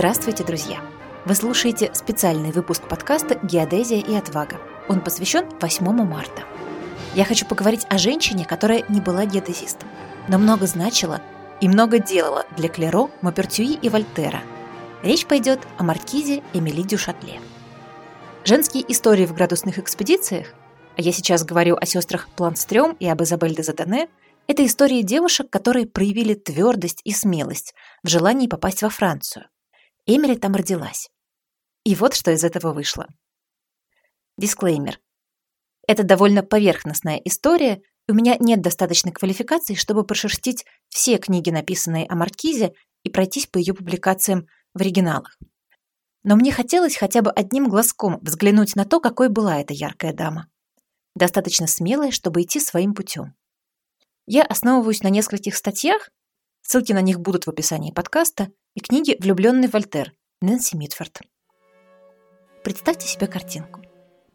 [0.00, 0.80] Здравствуйте, друзья!
[1.26, 4.56] Вы слушаете специальный выпуск подкаста «Геодезия и отвага».
[4.88, 6.44] Он посвящен 8 марта.
[7.14, 9.90] Я хочу поговорить о женщине, которая не была геодезистом,
[10.26, 11.20] но много значила
[11.60, 14.40] и много делала для Клеро, Мапертюи и Вольтера.
[15.02, 17.38] Речь пойдет о маркизе Эмили Дюшатле.
[18.44, 20.54] Женские истории в градусных экспедициях,
[20.96, 24.08] а я сейчас говорю о сестрах Планстрём и об Изабель де Задане,
[24.46, 29.44] это истории девушек, которые проявили твердость и смелость в желании попасть во Францию.
[30.06, 31.08] Эмили там родилась.
[31.84, 33.08] И вот что из этого вышло.
[34.36, 35.00] Дисклеймер.
[35.86, 42.16] Это довольно поверхностная история, у меня нет достаточной квалификации, чтобы прошерстить все книги, написанные о
[42.16, 42.72] Маркизе,
[43.04, 45.38] и пройтись по ее публикациям в оригиналах.
[46.22, 50.48] Но мне хотелось хотя бы одним глазком взглянуть на то, какой была эта яркая дама.
[51.14, 53.34] Достаточно смелая, чтобы идти своим путем.
[54.26, 56.10] Я основываюсь на нескольких статьях,
[56.62, 61.20] ссылки на них будут в описании подкаста, и книге «Влюбленный Вольтер» Нэнси Митфорд.
[62.62, 63.82] Представьте себе картинку.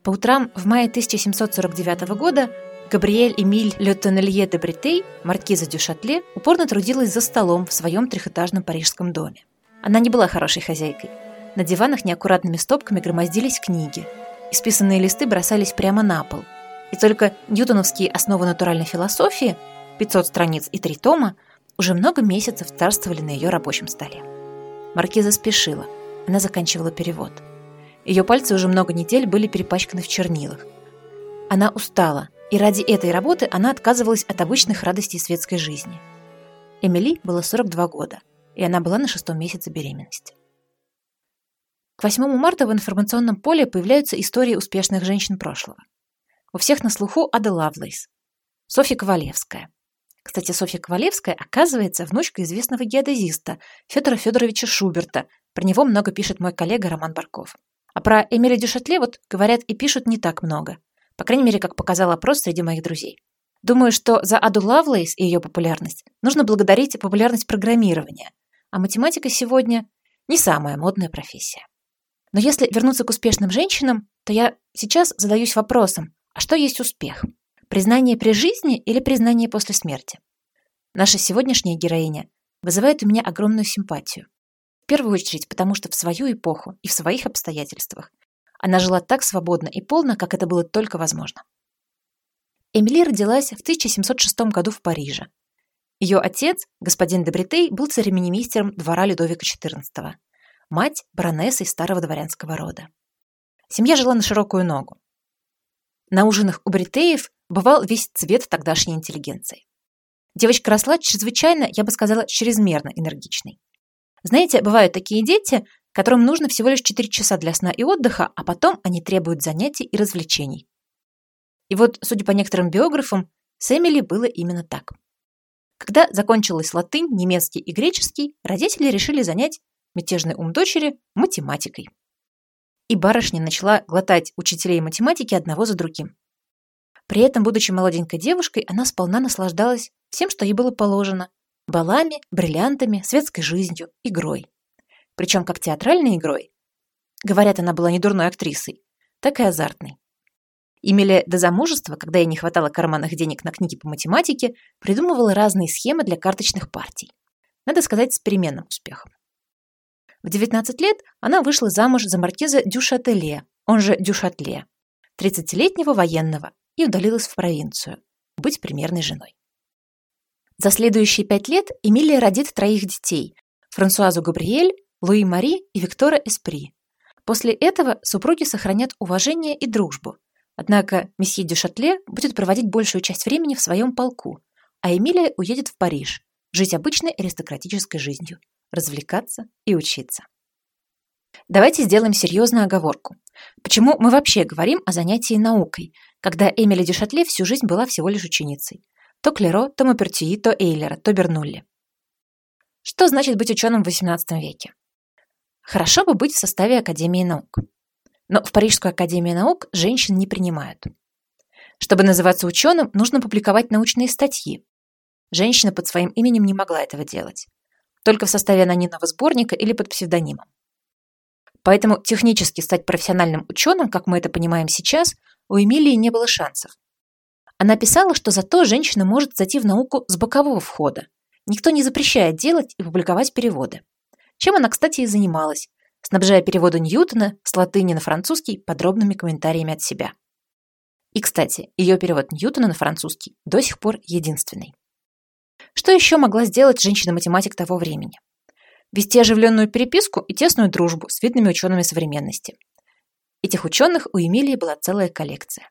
[0.03, 2.51] По утрам в мае 1749 года
[2.91, 8.63] Габриэль Эмиль Ле де Бретей, маркиза дю Шатле, упорно трудилась за столом в своем трехэтажном
[8.63, 9.45] парижском доме.
[9.81, 11.09] Она не была хорошей хозяйкой.
[11.55, 14.05] На диванах неаккуратными стопками громоздились книги.
[14.51, 16.43] Исписанные листы бросались прямо на пол.
[16.91, 19.55] И только ньютоновские основы натуральной философии,
[19.97, 21.35] 500 страниц и три тома,
[21.77, 24.23] уже много месяцев царствовали на ее рабочем столе.
[24.95, 25.85] Маркиза спешила.
[26.27, 27.31] Она заканчивала перевод.
[28.05, 30.65] Ее пальцы уже много недель были перепачканы в чернилах.
[31.49, 35.99] Она устала, и ради этой работы она отказывалась от обычных радостей светской жизни.
[36.81, 38.19] Эмили было 42 года,
[38.55, 40.35] и она была на шестом месяце беременности.
[41.97, 45.77] К 8 марта в информационном поле появляются истории успешных женщин прошлого.
[46.51, 48.07] У всех на слуху Ада Лавлейс,
[48.67, 49.69] Софья Ковалевская.
[50.25, 55.27] Кстати, Софья Ковалевская оказывается внучка известного геодезиста Федора Федоровича Шуберта.
[55.53, 57.55] Про него много пишет мой коллега Роман Барков.
[57.93, 60.79] А про Эмиля Дюшатле вот говорят и пишут не так много.
[61.15, 63.19] По крайней мере, как показал опрос среди моих друзей.
[63.61, 68.31] Думаю, что за Аду Лавлейс и ее популярность нужно благодарить популярность программирования.
[68.71, 69.87] А математика сегодня
[70.27, 71.67] не самая модная профессия.
[72.33, 77.23] Но если вернуться к успешным женщинам, то я сейчас задаюсь вопросом, а что есть успех?
[77.67, 80.19] Признание при жизни или признание после смерти?
[80.93, 82.29] Наша сегодняшняя героиня
[82.61, 84.27] вызывает у меня огромную симпатию.
[84.83, 88.11] В первую очередь, потому что в свою эпоху и в своих обстоятельствах
[88.59, 91.43] она жила так свободно и полно, как это было только возможно.
[92.71, 95.27] Эмили родилась в 1706 году в Париже.
[95.99, 100.13] Ее отец, господин Дебритей, был церемонимейстером двора Людовика XIV.
[100.69, 102.89] Мать– баронессой старого дворянского рода.
[103.69, 104.99] Семья жила на широкую ногу.
[106.11, 109.65] На ужинах у Бритеев бывал весь цвет тогдашней интеллигенции.
[110.35, 113.59] Девочка росла чрезвычайно, я бы сказала, чрезмерно энергичной.
[114.23, 118.43] Знаете, бывают такие дети, которым нужно всего лишь 4 часа для сна и отдыха, а
[118.43, 120.67] потом они требуют занятий и развлечений.
[121.69, 124.91] И вот, судя по некоторым биографам, с Эмили было именно так.
[125.77, 129.61] Когда закончилась латынь, немецкий и греческий, родители решили занять
[129.93, 131.87] мятежный ум дочери математикой.
[132.87, 136.15] И барышня начала глотать учителей математики одного за другим.
[137.07, 141.29] При этом, будучи молоденькой девушкой, она сполна наслаждалась всем, что ей было положено,
[141.67, 144.47] балами, бриллиантами, светской жизнью, игрой.
[145.15, 146.51] Причем как театральной игрой.
[147.23, 148.81] Говорят, она была не дурной актрисой,
[149.19, 149.97] так и азартной.
[150.81, 155.67] Эмилия до замужества, когда ей не хватало карманных денег на книги по математике, придумывала разные
[155.67, 157.11] схемы для карточных партий.
[157.65, 159.11] Надо сказать, с переменным успехом.
[160.21, 164.65] В 19 лет она вышла замуж за маркиза Дюшателе, он же Дюшатле,
[165.19, 168.01] 30-летнего военного, и удалилась в провинцию,
[168.37, 169.35] быть примерной женой.
[170.57, 173.35] За следующие пять лет Эмилия родит троих детей–
[173.71, 176.73] Франсуазу Габриэль, Луи Мари и Виктора Эспри.
[177.25, 180.17] После этого супруги сохранят уважение и дружбу.
[180.55, 184.41] Однако месье Дюшатле будет проводить большую часть времени в своем полку,
[184.79, 186.21] а Эмилия уедет в Париж,
[186.53, 188.39] жить обычной аристократической жизнью,
[188.71, 190.23] развлекаться и учиться.
[191.49, 193.15] Давайте сделаем серьезную оговорку.
[193.61, 195.93] Почему мы вообще говорим о занятии наукой,
[196.25, 198.83] когда Эмили Дюшатле всю жизнь была всего лишь ученицей?
[199.21, 201.65] То Клеро, то Мапертюи, то Эйлера, то Бернулли.
[202.81, 204.73] Что значит быть ученым в XVIII веке?
[205.61, 207.59] Хорошо бы быть в составе Академии наук.
[208.27, 210.85] Но в Парижскую Академию наук женщин не принимают.
[211.77, 214.65] Чтобы называться ученым, нужно публиковать научные статьи.
[215.31, 217.45] Женщина под своим именем не могла этого делать.
[218.03, 220.47] Только в составе анонимного сборника или под псевдонимом.
[221.61, 225.13] Поэтому технически стать профессиональным ученым, как мы это понимаем сейчас,
[225.49, 226.71] у Эмилии не было шансов.
[227.57, 231.07] Она писала, что зато женщина может зайти в науку с бокового входа.
[231.45, 233.81] Никто не запрещает делать и публиковать переводы.
[234.37, 235.69] чем она, кстати, и занималась,
[236.01, 240.11] снабжая переводы Ньютона с латыни на французский подробными комментариями от себя.
[241.13, 244.73] И, кстати, ее перевод Ньютона на французский до сих пор единственный.
[245.73, 248.19] Что еще могла сделать женщина-математик того времени?
[248.91, 252.57] Вести оживленную переписку и тесную дружбу с видными учеными современности.
[253.45, 255.69] Этих ученых у Эмилии была целая коллекция.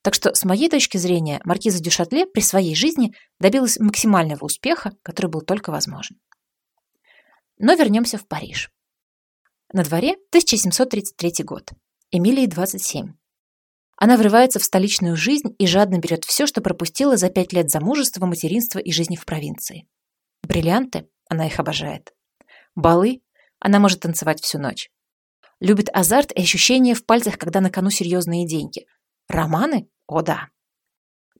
[0.00, 5.26] Так что, с моей точки зрения, маркиза Дюшатле при своей жизни добилась максимального успеха, который
[5.26, 6.18] был только возможен.
[7.58, 8.70] Но вернемся в Париж.
[9.74, 11.68] На дворе 1733 год.
[12.10, 13.12] Эмилии 27.
[13.98, 18.24] Она врывается в столичную жизнь и жадно берет все, что пропустила за пять лет замужества,
[18.24, 19.86] материнства и жизни в провинции.
[20.44, 22.14] Бриллианты, она их обожает.
[22.74, 23.20] Балы,
[23.58, 24.88] она может танцевать всю ночь.
[25.60, 28.86] Любит азарт и ощущение в пальцах, когда на кону серьезные деньги.
[29.28, 29.88] Романы?
[30.06, 30.48] О да.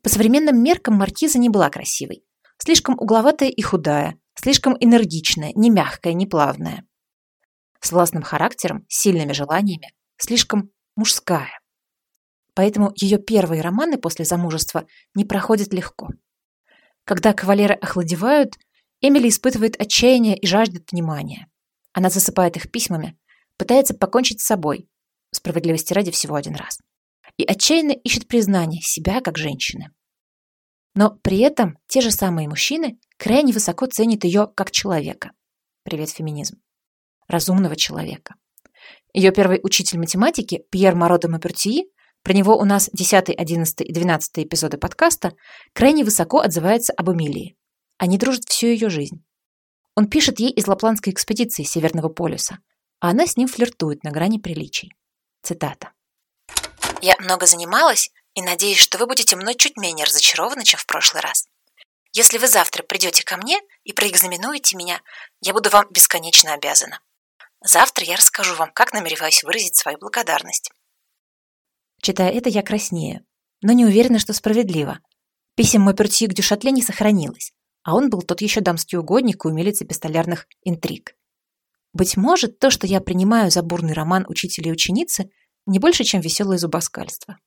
[0.02, 2.24] По современным меркам маркиза не была красивой.
[2.58, 6.86] Слишком угловатая и худая, слишком энергичная, не мягкая, не плавная.
[7.80, 11.60] С властным характером, сильными желаниями, слишком мужская.
[12.54, 16.08] Поэтому ее первые романы после замужества не проходят легко.
[17.04, 18.54] Когда кавалеры охладевают,
[19.02, 21.48] Эмили испытывает отчаяние и жаждет внимания.
[21.92, 23.18] Она засыпает их письмами,
[23.56, 24.88] пытается покончить с собой,
[25.32, 26.79] справедливости ради всего один раз
[27.37, 29.91] и отчаянно ищет признание себя как женщины.
[30.94, 35.32] Но при этом те же самые мужчины крайне высоко ценят ее как человека.
[35.82, 36.61] Привет, феминизм.
[37.29, 38.37] Разумного человека.
[39.12, 41.91] Ее первый учитель математики Пьер Моро де Мапертии,
[42.23, 45.35] про него у нас 10, 11 и 12 эпизоды подкаста,
[45.75, 47.56] крайне высоко отзывается об Эмилии.
[47.99, 49.23] Они дружат всю ее жизнь.
[49.94, 52.59] Он пишет ей из лапландской экспедиции Северного полюса,
[53.00, 54.93] а она с ним флиртует на грани приличий.
[55.43, 55.93] Цитата.
[57.02, 61.22] Я много занималась и надеюсь, что вы будете мной чуть менее разочарованы, чем в прошлый
[61.22, 61.46] раз.
[62.12, 65.02] Если вы завтра придете ко мне и проэкзаменуете меня,
[65.43, 67.00] я буду вам бесконечно обязана.
[67.62, 70.70] Завтра я расскажу вам, как намереваюсь выразить свою благодарность.
[72.00, 73.26] Читая это, я краснею,
[73.60, 75.00] но не уверена, что справедливо.
[75.56, 77.52] Писем Мопертьи к Дюшатле не сохранилось,
[77.82, 81.14] а он был тот еще дамский угодник и умелец эпистолярных интриг.
[81.96, 85.31] Быть может, то, что я принимаю за бурный роман учителя и ученицы–
[85.66, 87.38] не больше, чем веселое зубоскальство.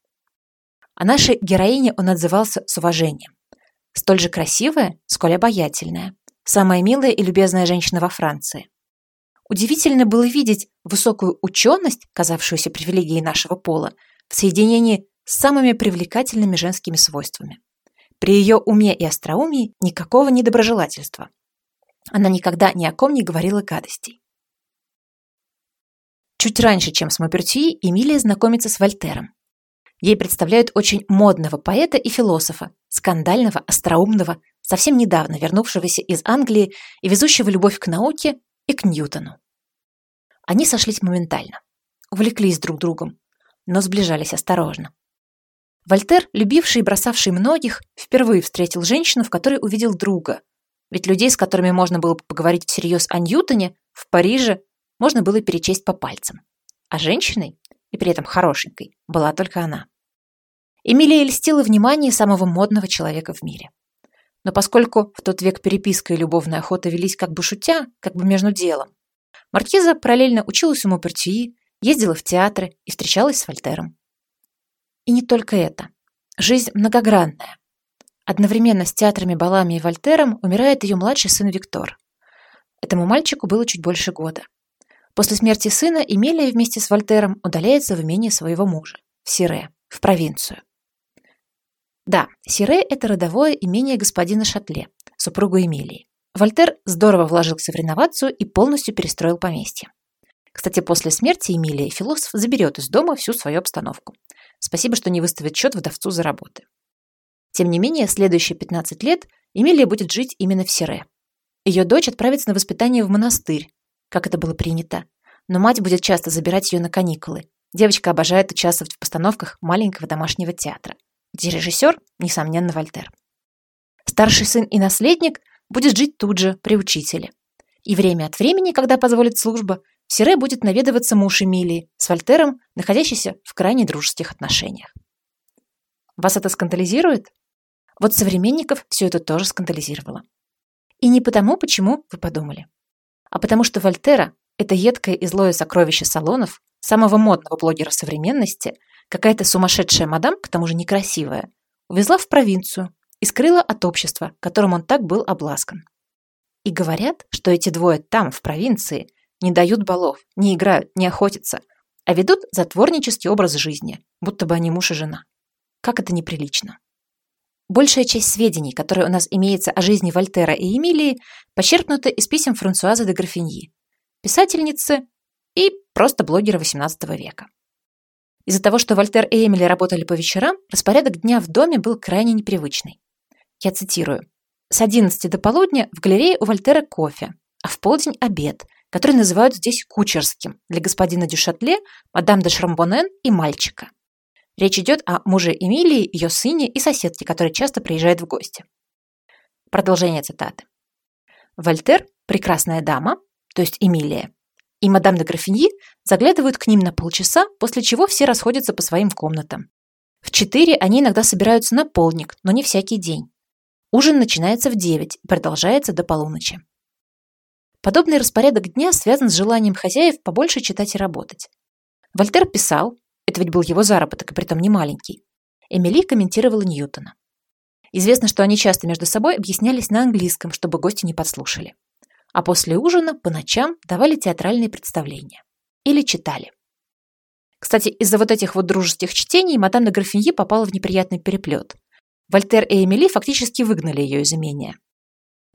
[0.95, 3.35] О нашей героине он отзывался с уважением.
[3.93, 6.15] Столь же красивая, сколь обаятельная.
[6.45, 8.71] Самая милая и любезная женщина во Франции.
[9.47, 13.93] Удивительно было видеть высокую ученость, казавшуюся привилегией нашего пола,
[14.29, 17.59] в соединении с самыми привлекательными женскими свойствами.
[18.17, 21.29] При ее уме и остроумии никакого недоброжелательства.
[22.11, 24.23] Она никогда ни о ком не говорила гадостей.
[26.39, 29.33] Чуть раньше, чем с Мапертюи, Эмилия знакомится с Вольтером.
[29.99, 36.71] Ей представляют очень модного поэта и философа, скандального, остроумного, совсем недавно вернувшегося из Англии
[37.01, 39.35] и везущего любовь к науке и к Ньютону.
[40.47, 41.59] Они сошлись моментально,
[42.09, 43.19] увлеклись друг другом,
[43.65, 44.93] но сближались осторожно.
[45.85, 50.41] Вольтер, любивший и бросавший многих, впервые встретил женщину, в которой увидел друга.
[50.89, 54.61] Ведь людей, с которыми можно было бы поговорить всерьез о Ньютоне, в Париже
[54.99, 56.41] можно было перечесть по пальцам.
[56.89, 57.57] А женщиной,
[57.91, 59.85] и при этом хорошенькой, была только она.
[60.83, 63.69] Эмилия льстила внимание самого модного человека в мире.
[64.43, 68.25] Но поскольку в тот век переписка и любовная охота велись как бы шутя, как бы
[68.25, 68.89] между делом,
[69.51, 73.97] Маркиза параллельно училась у Мопертюи, ездила в театры и встречалась с Вольтером.
[75.05, 75.89] И не только это.
[76.37, 77.57] Жизнь многогранная.
[78.25, 81.97] Одновременно с театрами, балами и Вольтером умирает ее младший сын Виктор.
[82.81, 84.43] Этому мальчику было чуть больше года.
[85.19, 89.99] После смерти сына Эмилия вместе с Вольтером удаляется в имение своего мужа, в Сире, в
[89.99, 90.61] провинцию.
[92.05, 96.07] Да, Сире– это родовое имение господина Шатле, супругу Эмилии.
[96.33, 99.91] Вольтер здорово вложился в реновацию и полностью перестроил поместье.
[100.53, 104.13] Кстати, после смерти Эмилии философ заберет из дома всю свою обстановку.
[104.59, 106.63] Спасибо, что не выставит счет вдовцу за работы.
[107.51, 111.07] Тем не менее, следующие 15 лет Эмилия будет жить именно в Сире.
[111.65, 113.67] Ее дочь отправится на воспитание в монастырь,
[114.09, 115.05] как это было принято.
[115.47, 117.49] Но мать будет часто забирать ее на каникулы.
[117.73, 120.95] Девочка обожает участвовать в постановках маленького домашнего театра,
[121.33, 123.11] где режиссер, несомненно, Вольтер.
[124.05, 125.39] Старший сын и наследник
[125.69, 127.31] будет жить тут же, при учителе.
[127.83, 132.59] И время от времени, когда позволит служба, в Сире будет наведываться муж Эмилии с Вольтером,
[132.75, 134.91] находящийся в крайне дружеских отношениях.
[136.17, 137.27] Вас это скандализирует?
[137.99, 140.23] Вот современников все это тоже скандализировало.
[140.99, 142.67] И не потому, почему вы подумали
[143.29, 148.75] а потому что Вольтера– это едкое и злое сокровище салонов, самого модного блогера современности,
[149.09, 151.51] какая-то сумасшедшая мадам, к тому же некрасивая,
[151.89, 155.85] увезла в провинцию и скрыла от общества, которым он так был обласкан.
[156.63, 159.09] И говорят, что эти двое там, в провинции,
[159.41, 161.61] не дают балов, не играют, не охотятся,
[162.05, 165.23] а ведут затворнический образ жизни, будто бы они муж и жена.
[165.81, 166.79] Как это неприлично.
[167.69, 171.17] Большая часть сведений, которые у нас имеется о жизни Вольтера и Эмилии,
[171.53, 173.71] почерпнута из писем Франсуазы де Графиньи,
[174.21, 175.01] писательницы
[175.55, 177.45] и просто блогера XVIII века.
[178.45, 182.33] Из-за того, что Вольтер и Эмили работали по вечерам, распорядок дня в доме был крайне
[182.33, 182.99] непривычный.
[183.63, 184.21] Я цитирую.
[184.71, 189.53] «С 11 до полудня в галерее у Вольтера кофе, а в полдень обед, который называют
[189.55, 191.77] здесь кучерским для господина Дюшатле,
[192.13, 193.89] мадам де Шрамбонен и мальчика.
[194.59, 198.65] Речь идет о муже Эмилии, ее сыне и соседке, которая часто приезжает в гости.
[199.71, 200.65] Продолжение цитаты.
[201.55, 203.15] Вольтер– прекрасная дама,
[203.55, 204.33] то есть Эмилия,
[204.81, 205.69] и мадам де Графиньи
[206.03, 209.69] заглядывают к ним на полчаса, после чего все расходятся по своим комнатам.
[210.19, 213.31] В четыре они иногда собираются на полник, но не всякий день.
[213.93, 216.59] Ужин начинается в девять и продолжается до полуночи.
[217.79, 221.49] Подобный распорядок дня связан с желанием хозяев побольше читать и работать.
[222.13, 222.97] Вольтер писал,
[223.29, 225.23] это ведь был его заработок, и притом не маленький.
[225.69, 227.15] Эмили комментировала Ньютона.
[227.91, 231.75] Известно, что они часто между собой объяснялись на английском, чтобы гости не подслушали.
[232.33, 235.43] А после ужина по ночам давали театральные представления.
[235.83, 236.51] Или читали.
[237.59, 241.75] Кстати, из-за вот этих вот дружеских чтений мадам де Графиньи попала в неприятный переплет.
[242.29, 244.75] Вольтер и Эмили фактически выгнали ее из имения.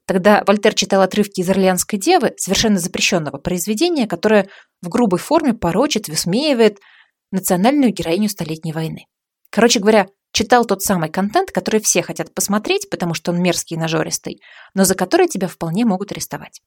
[0.07, 4.49] Тогда Вольтер читал отрывки из «Орлеанской девы», совершенно запрещенного произведения, которое
[4.83, 6.79] в грубой форме порочит, высмеивает
[7.35, 9.07] национальную героиню Столетней войны.
[9.51, 13.81] Короче говоря, читал тот самый контент, который все хотят посмотреть, потому что он мерзкий и
[13.81, 14.41] нажористый,
[14.73, 16.61] но за который тебя вполне могут арестовать.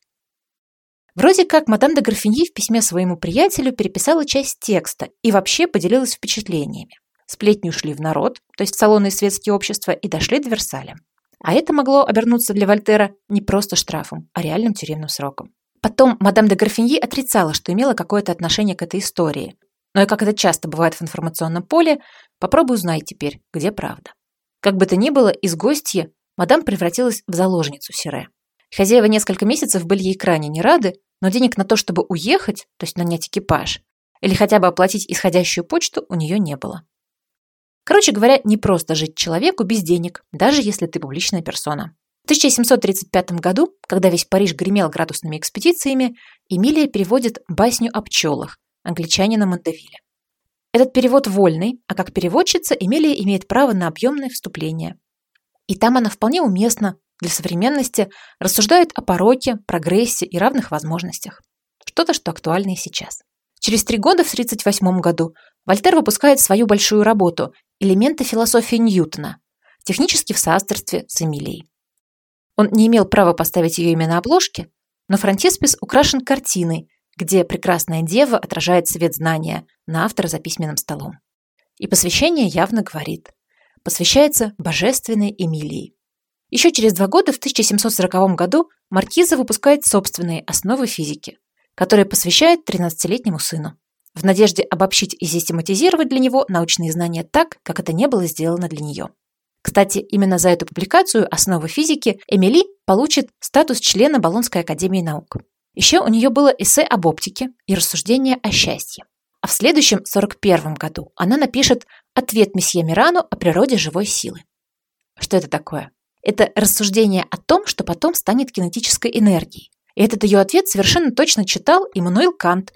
[1.16, 6.14] Вроде как мадам де Графиньи в письме своему приятелю переписала часть текста и вообще поделилась
[6.14, 6.94] впечатлениями.
[7.26, 10.96] Сплетни ушли в народ, то есть в салоны и светские общества, и дошли до Версаля.
[11.44, 15.54] А это могло обернуться для Вольтера не просто штрафом, а реальным тюремным сроком.
[15.82, 19.56] Потом мадам де Графиньи отрицала, что имела какое-то отношение к этой истории.
[19.98, 22.01] Но и как это часто бывает в информационном поле,
[22.38, 24.13] попробуй узнай теперь, где правда.
[24.60, 28.27] Как бы то ни было, из гостья мадам превратилась в заложницу Сире.
[28.72, 32.84] Хозяева несколько месяцев были ей крайне не рады, но денег на то, чтобы уехать, то
[32.84, 33.82] есть нанять экипаж,
[34.22, 36.84] или хотя бы оплатить исходящую почту, у нее не было.
[37.84, 41.96] Короче говоря, не просто жить человеку без денег, даже если ты публичная персона.
[42.22, 46.18] В 1735 году, когда весь Париж гремел градусными экспедициями,
[46.50, 50.00] Эмилия переводит басню о пчелах англичанина Монтевилля.
[50.74, 54.98] Этот перевод вольный, а как переводчица Эмилия имеет право на объемное вступление.
[55.68, 61.42] И там она вполне уместно для современности рассуждает о пороке, прогрессе и равных возможностях.
[61.86, 63.22] Что-то, что актуально и сейчас.
[63.60, 65.34] Через три года, в 1938 году,
[65.66, 69.40] Вольтер выпускает свою большую работу элементы философии Ньютона,
[69.84, 71.68] технически в соавторстве с Эмилией.
[72.56, 74.70] Он не имел права поставить ее имя на обложке,
[75.08, 81.20] но фронтиспис украшен картиной, где прекрасная дева отражает свет знания на автора за письменным столом.
[81.78, 83.32] И посвящение явно говорит.
[83.84, 85.94] Посвящается божественной Эмилии.
[86.50, 91.40] Еще через два года, в 1740 году, Маркиза выпускает собственные основы физики,
[91.76, 93.78] которые посвящает 13-летнему сыну
[94.18, 98.68] в надежде обобщить и систематизировать для него научные знания так, как это не было сделано
[98.68, 99.10] для нее.
[99.62, 105.38] Кстати, именно за эту публикацию «Основы физики» Эмили получит статус члена Болонской академии наук.
[105.78, 109.04] Еще у нее было эссе об оптике и рассуждение о счастье.
[109.42, 114.44] А в следующем, 41 году, она напишет «Ответ месье Мирану о природе живой силы».
[115.20, 115.92] Что это такое?
[116.24, 119.70] Это рассуждение о том, что потом станет кинетической энергией.
[119.94, 122.74] И этот ее ответ совершенно точно читал Иммануил Кант,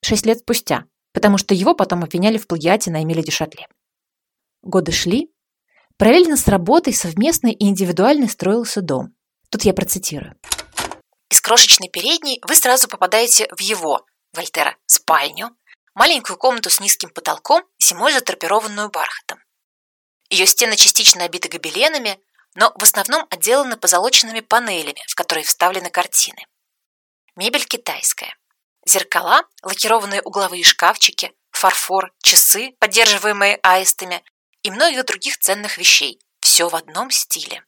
[0.00, 3.66] шесть лет спустя, потому что его потом обвиняли в плагиате на Эмиле Дюшатле.
[4.62, 5.32] Годы шли.
[5.96, 9.16] Параллельно с работой совместной и индивидуальной строился дом.
[9.50, 10.36] Тут я процитирую.
[11.28, 15.56] Из крошечной передней вы сразу попадаете в его, Вольтера, спальню,
[15.94, 19.42] маленькую комнату с низким потолком, зимой затрапированную бархатом.
[20.28, 22.20] Ее стены частично обиты гобеленами,
[22.54, 26.46] но в основном отделаны позолоченными панелями, в которые вставлены картины.
[27.34, 28.36] Мебель китайская.
[28.84, 34.22] Зеркала, лакированные угловые шкафчики, фарфор, часы, поддерживаемые аистами
[34.62, 36.20] и многих других ценных вещей.
[36.40, 37.64] Все в одном стиле.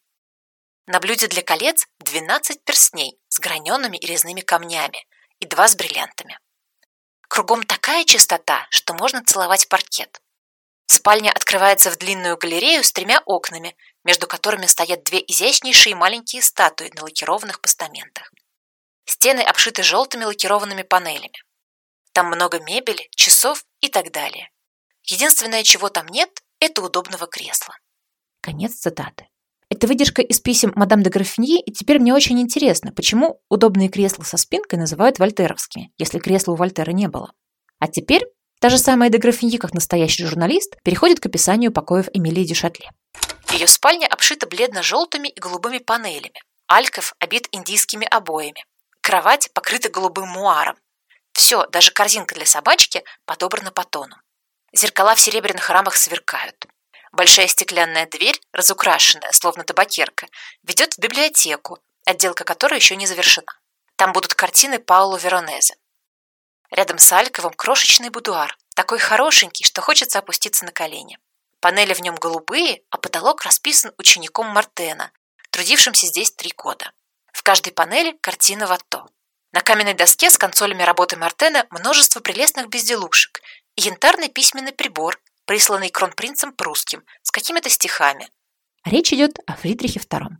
[0.91, 5.07] На блюде для колец 12 перстней с граненными и резными камнями
[5.39, 6.41] и два с бриллиантами.
[7.29, 10.23] Кругом такая чистота, что можно целовать паркет.
[10.87, 16.91] Спальня открывается в длинную галерею с тремя окнами, между которыми стоят две изящнейшие маленькие статуи
[16.95, 18.33] на лакированных постаментах.
[19.05, 21.45] Стены обшиты желтыми лакированными панелями.
[22.13, 24.51] Там много мебели, часов и так далее.
[25.03, 27.77] Единственное, чего там нет, это удобного кресла.
[28.41, 29.29] Конец цитаты.
[29.71, 34.23] Это выдержка из писем мадам де Графиньи, и теперь мне очень интересно, почему удобные кресла
[34.23, 37.33] со спинкой называют вольтеровскими, если кресла у Вольтера не было.
[37.79, 38.25] А теперь
[38.61, 42.91] та же самая де Графиньи, как настоящий журналист, переходит к описанию покоев Эмилии Дюшатле.
[43.53, 46.41] Ее спальня обшита бледно-желтыми и голубыми панелями.
[46.67, 48.65] Альков обит индийскими обоями.
[49.01, 50.77] Кровать покрыта голубым муаром.
[51.33, 54.17] Все, даже корзинка для собачки подобрана по тону.
[54.73, 56.67] Зеркала в серебряных рамах сверкают.
[57.13, 60.27] Большая стеклянная дверь, разукрашенная, словно табакерка,
[60.63, 63.53] ведет в библиотеку, отделка которой еще не завершена.
[63.97, 65.75] Там будут картины Пауло Веронезе.
[66.71, 71.19] Рядом с Альковым крошечный будуар, такой хорошенький, что хочется опуститься на колени.
[71.61, 75.11] Панели в нем голубые, а потолок расписан учеником Мартена,
[75.51, 76.93] трудившимся здесь три года.
[77.33, 79.07] В каждой панели картина Ватто.
[79.53, 83.41] На каменной доске с консолями работы Мартена множество прелестных безделушек
[83.77, 88.29] янтарный письменный прибор, присланный кронпринцем прусским, с какими-то стихами.
[88.85, 90.37] Речь идет о Фридрихе II.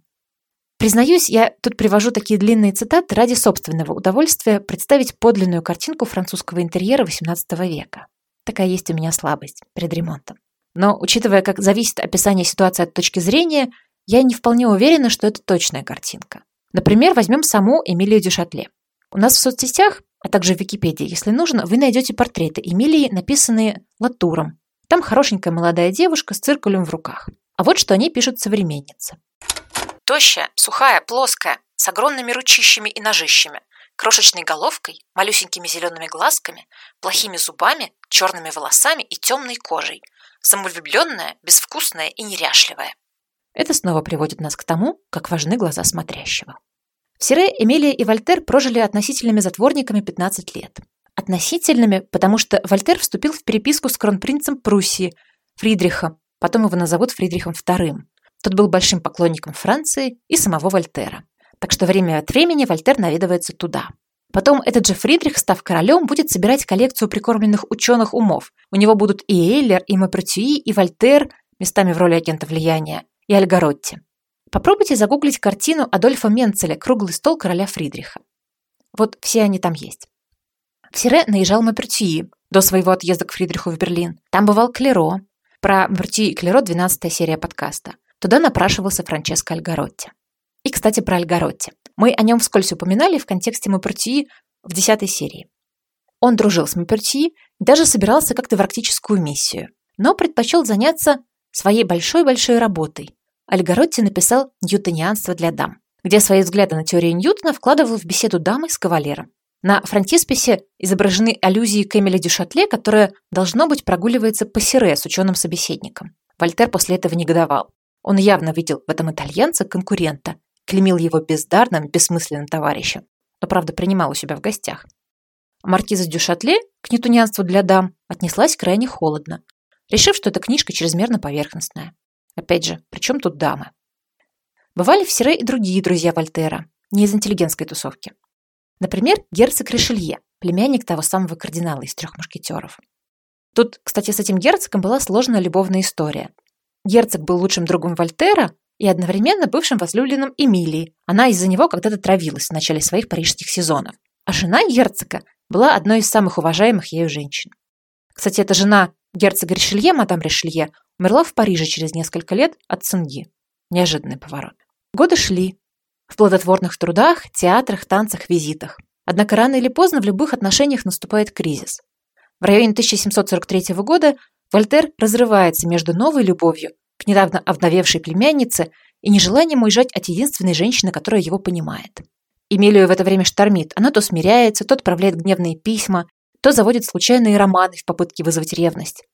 [0.77, 7.05] Признаюсь, я тут привожу такие длинные цитаты ради собственного удовольствия представить подлинную картинку французского интерьера
[7.05, 8.07] XVIII века.
[8.45, 10.37] Такая есть у меня слабость перед ремонтом.
[10.75, 13.71] Но, учитывая, как зависит описание ситуации от точки зрения,
[14.07, 16.45] я не вполне уверена, что это точная картинка.
[16.75, 18.69] Например, возьмем саму Эмилию Дюшатле.
[19.11, 23.87] У нас в соцсетях, а также в Википедии, если нужно, вы найдете портреты Эмилии, написанные
[23.99, 24.58] латуром.
[24.89, 27.29] Там хорошенькая молодая девушка с циркулем в руках.
[27.57, 29.19] А вот что они пишут современницы.
[30.05, 33.61] Тощая, сухая, плоская, с огромными ручищами и ножищами,
[33.97, 36.67] крошечной головкой, малюсенькими зелеными глазками,
[37.01, 40.03] плохими зубами, черными волосами и темной кожей.
[40.41, 42.95] Самовлюбленная, безвкусная и неряшливая.
[43.53, 46.59] Это снова приводит нас к тому, как важны глаза смотрящего.
[47.19, 50.79] В Сире Эмилия и Вольтер прожили относительными затворниками 15 лет.
[51.19, 55.15] Относительными, потому что Вольтер вступил в переписку с кронпринцем Пруссии,
[55.57, 57.97] Фридриха, потом его назовут Фридрихом II.
[58.41, 61.25] Тот был большим поклонником Франции и самого Вольтера.
[61.59, 63.89] Так что время от времени Вольтер наведывается туда.
[64.33, 68.53] Потом этот же Фридрих, став королем, будет собирать коллекцию прикормленных ученых умов.
[68.71, 73.35] У него будут и Эйлер, и Мапретюи, и Вольтер, местами в роли агента влияния, и
[73.35, 74.03] Альгаротти.
[74.53, 78.21] Попробуйте загуглить картину Адольфа Менцеля «Круглый стол короля Фридриха».
[78.97, 80.07] Вот все они там есть.
[80.93, 84.19] В наезжал Мапертюи до своего отъезда к Фридриху в Берлин.
[84.31, 85.21] Там бывал Клеро.
[85.61, 87.95] Про Мапертюи и Клеро 12 серия подкаста.
[88.21, 90.13] Туда напрашивался Франческо Альгаротти.
[90.65, 91.73] И, кстати, про Альгаротти.
[91.97, 94.29] Мы о нем вскользь упоминали в контексте Мапертюи
[94.63, 95.49] в 10 серии.
[96.21, 101.19] Он дружил с Мапертюи и даже собирался как-то в арктическую миссию, но предпочел заняться
[101.53, 103.11] своей большой-большой работой.
[103.47, 108.69] Альгаротти написал «Ньютонианство для дам», где свои взгляды на теорию Ньютона вкладывал в беседу дамы
[108.69, 109.33] с кавалером.
[109.63, 116.15] На фронтисписе изображены аллюзии к Эмиле Дюшатле, которая, должно быть, прогуливается по Сире с ученым-собеседником.
[116.39, 117.71] Вольтер после этого негодовал.
[118.03, 123.03] Он явно видел в этом итальянца конкурента, клеймил его бездарным, бессмысленным товарищем,
[123.43, 124.87] но, правда, принимал у себя в гостях.
[125.65, 129.43] Маркиза Дюшатле к ньютонианству для дам отнеслась крайне холодно,
[129.91, 131.95] решив, что эта книжка чрезмерно поверхностная.
[132.37, 133.73] Опять же, при чем тут дамы?
[134.77, 138.13] Бывали в Сире и другие друзья Вольтера, не из интеллигентской тусовки.
[138.81, 142.79] Например, герцог Ришелье, племянник того самого кардинала из трех мушкетеров.
[143.55, 146.31] Тут, кстати, с этим герцогом была сложная любовная история.
[146.85, 150.95] Герцог был лучшим другом Вольтера и одновременно бывшим возлюбленным Эмилии.
[151.07, 153.97] Она из-за него когда-то травилась в начале своих парижских сезонов.
[154.25, 157.51] А жена герцога была одной из самых уважаемых ею женщин.
[158.15, 163.27] Кстати, эта жена герцога Ришелье, мадам Ришелье, умерла в Париже через несколько лет от цинги.
[163.71, 164.55] Неожиданный поворот.
[164.95, 165.59] Годы шли,
[166.09, 168.79] в плодотворных трудах, театрах, танцах, визитах.
[169.05, 171.81] Однако рано или поздно в любых отношениях наступает кризис.
[172.41, 174.17] В районе 1743 года
[174.53, 178.71] Вольтер разрывается между новой любовью к недавно овдовевшей племяннице
[179.03, 182.01] и нежеланием уезжать от единственной женщины, которая его понимает.
[182.51, 183.73] Эмилию в это время штормит.
[183.77, 186.07] Она то смиряется, то отправляет гневные письма,
[186.41, 189.05] то заводит случайные романы в попытке вызвать ревность.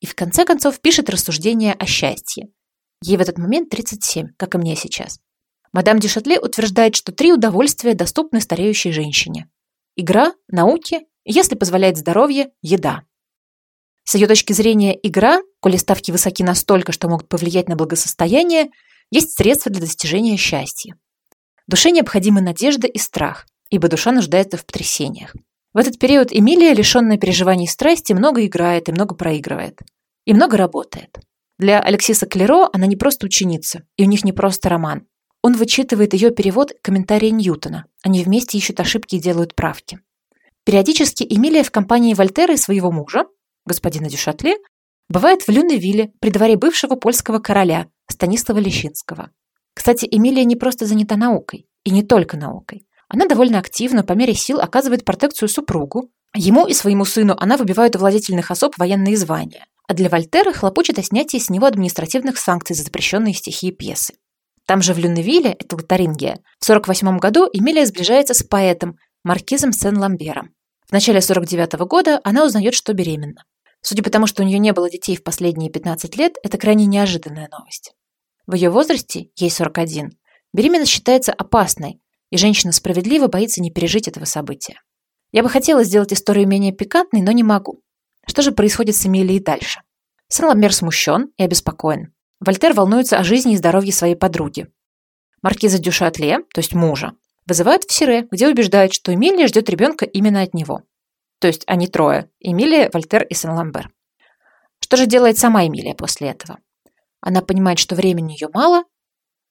[0.00, 2.48] И в конце концов пишет рассуждения о счастье.
[3.02, 5.18] Ей в этот момент 37, как и мне сейчас.
[5.74, 9.48] Мадам Дюшатле утверждает, что три удовольствия доступны стареющей женщине.
[9.96, 13.02] Игра, науки, если позволяет здоровье, еда.
[14.04, 18.68] С ее точки зрения, игра, коли ставки высоки настолько, что могут повлиять на благосостояние,
[19.10, 20.94] есть средство для достижения счастья.
[21.66, 25.34] Душе необходимы надежда и страх, ибо душа нуждается в потрясениях.
[25.72, 29.80] В этот период Эмилия, лишенная переживаний и страсти, много играет и много проигрывает.
[30.24, 31.18] И много работает.
[31.58, 35.08] Для Алексиса Клеро она не просто ученица, и у них не просто роман.
[35.44, 37.84] Он вычитывает ее перевод комментария Ньютона.
[38.02, 40.00] Они вместе ищут ошибки и делают правки.
[40.64, 43.26] Периодически Эмилия в компании Вольтера и своего мужа,
[43.66, 44.56] господина Дюшатле,
[45.10, 49.32] бывает в Люневилле при дворе бывшего польского короля Станислава Лещинского.
[49.74, 52.86] Кстати, Эмилия не просто занята наукой, и не только наукой.
[53.08, 56.10] Она довольно активно, по мере сил, оказывает протекцию супругу.
[56.34, 59.66] Ему и своему сыну она выбивает у владетельных особ военные звания.
[59.86, 64.14] А для Вольтера хлопочет о снятии с него административных санкций за запрещенные стихи и пьесы.
[64.66, 70.54] Там же в Люневилле, это Лотарингия, в 48 году Эмилия сближается с поэтом, маркизом Сен-Ламбером.
[70.88, 73.44] В начале 49 -го года она узнает, что беременна.
[73.82, 76.86] Судя по тому, что у нее не было детей в последние 15 лет, это крайне
[76.86, 77.92] неожиданная новость.
[78.46, 80.12] В ее возрасте, ей 41,
[80.54, 82.00] беременность считается опасной,
[82.30, 84.80] и женщина справедливо боится не пережить этого события.
[85.32, 87.82] Я бы хотела сделать историю менее пикантной, но не могу.
[88.26, 89.80] Что же происходит с Эмилией дальше?
[90.28, 92.13] Сен-Ламбер смущен и обеспокоен.
[92.44, 94.68] Вольтер волнуется о жизни и здоровье своей подруги.
[95.42, 97.12] Маркиза Дюшатле, то есть мужа,
[97.46, 100.82] вызывают в Сире, где убеждают, что Эмилия ждет ребенка именно от него.
[101.38, 103.90] То есть они трое– Эмилия, Вольтер и Сен-Ламбер.
[104.80, 106.58] Что же делает сама Эмилия после этого?
[107.20, 108.84] Она понимает, что времени ее мало,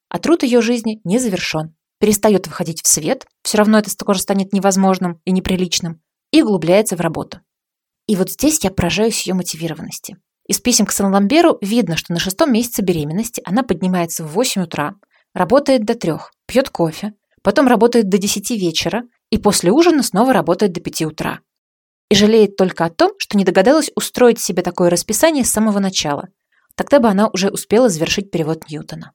[0.10, 1.75] а труд ее жизни не завершен.
[1.99, 6.01] Перестает выходить в свет, все равно это скоро станет невозможным и неприличным,
[6.32, 7.39] и углубляется в работу.
[8.08, 10.17] И вот здесь я поражаюсь ее мотивированности.
[10.45, 14.95] Из писем к Сан-Ламберу видно, что на шестом месяце беременности она поднимается в 8 утра,
[15.34, 20.73] работает до трех, пьет кофе, потом работает до 10 вечера и после ужина снова работает
[20.73, 21.39] до 5 утра.
[22.10, 26.27] И жалеет только о том, что не догадалась устроить себе такое расписание с самого начала.
[26.75, 29.13] Тогда бы она уже успела завершить перевод Ньютона.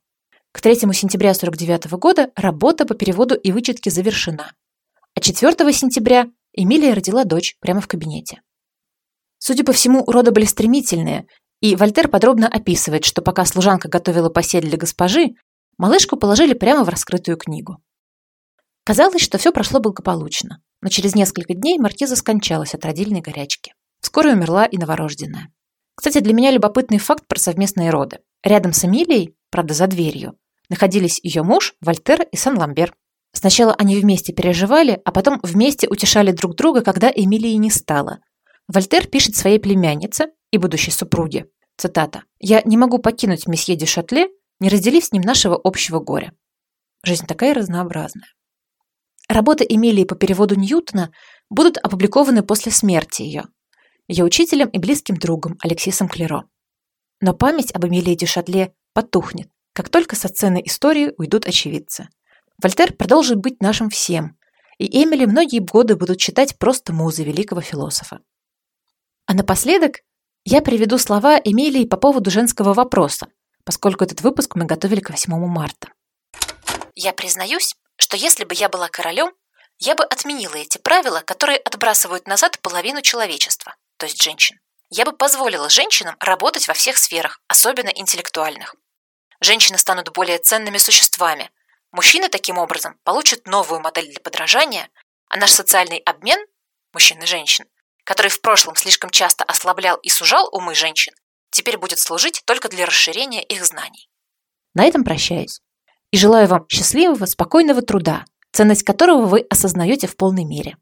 [0.52, 4.52] К 3 сентября 49 года работа по переводу и вычетке завершена.
[5.14, 8.40] А 4 сентября Эмилия родила дочь прямо в кабинете.
[9.38, 11.26] Судя по всему, роды были стремительные,
[11.60, 15.34] и Вольтер подробно описывает, что пока служанка готовила постель для госпожи,
[15.76, 17.78] малышку положили прямо в раскрытую книгу.
[18.84, 23.74] Казалось, что все прошло благополучно, но через несколько дней маркиза скончалась от родильной горячки.
[24.00, 25.52] Вскоре умерла и новорожденная.
[25.94, 28.20] Кстати, для меня любопытный факт про совместные роды.
[28.44, 32.94] Рядом с Эмилией, правда за дверью, находились ее муж, Вольтер и Сан-Ламбер.
[33.32, 38.20] Сначала они вместе переживали, а потом вместе утешали друг друга, когда Эмилии не стало,
[38.68, 41.46] Вольтер пишет своей племяннице и будущей супруге,
[41.78, 44.28] цитата, «Я не могу покинуть месье де Шатле,
[44.60, 46.32] не разделив с ним нашего общего горя».
[47.02, 48.28] Жизнь такая разнообразная.
[49.26, 51.12] Работы Эмилии по переводу Ньютона
[51.48, 53.44] будут опубликованы после смерти ее,
[54.06, 56.44] ее учителем и близким другом Алексисом Клеро.
[57.20, 62.08] Но память об Эмилии де Шатле потухнет, как только со сцены истории уйдут очевидцы.
[62.62, 64.36] Вольтер продолжит быть нашим всем,
[64.76, 68.20] и Эмили многие годы будут читать просто музы великого философа.
[69.28, 69.96] А напоследок
[70.44, 73.26] я приведу слова Эмилии по поводу женского вопроса,
[73.62, 75.92] поскольку этот выпуск мы готовили к 8 марта.
[76.94, 79.30] Я признаюсь, что если бы я была королем,
[79.80, 84.60] я бы отменила эти правила, которые отбрасывают назад половину человечества, то есть женщин.
[84.88, 88.76] Я бы позволила женщинам работать во всех сферах, особенно интеллектуальных.
[89.42, 91.50] Женщины станут более ценными существами.
[91.92, 94.88] Мужчины таким образом получат новую модель для подражания,
[95.28, 96.40] а наш социальный обмен
[96.94, 97.66] мужчин и женщин
[98.08, 101.12] который в прошлом слишком часто ослаблял и сужал умы женщин,
[101.50, 104.08] теперь будет служить только для расширения их знаний.
[104.72, 105.60] На этом прощаюсь.
[106.10, 110.78] И желаю вам счастливого, спокойного труда, ценность которого вы осознаете в полной мере.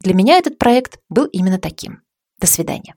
[0.00, 2.02] Для меня этот проект был именно таким.
[2.40, 2.96] До свидания.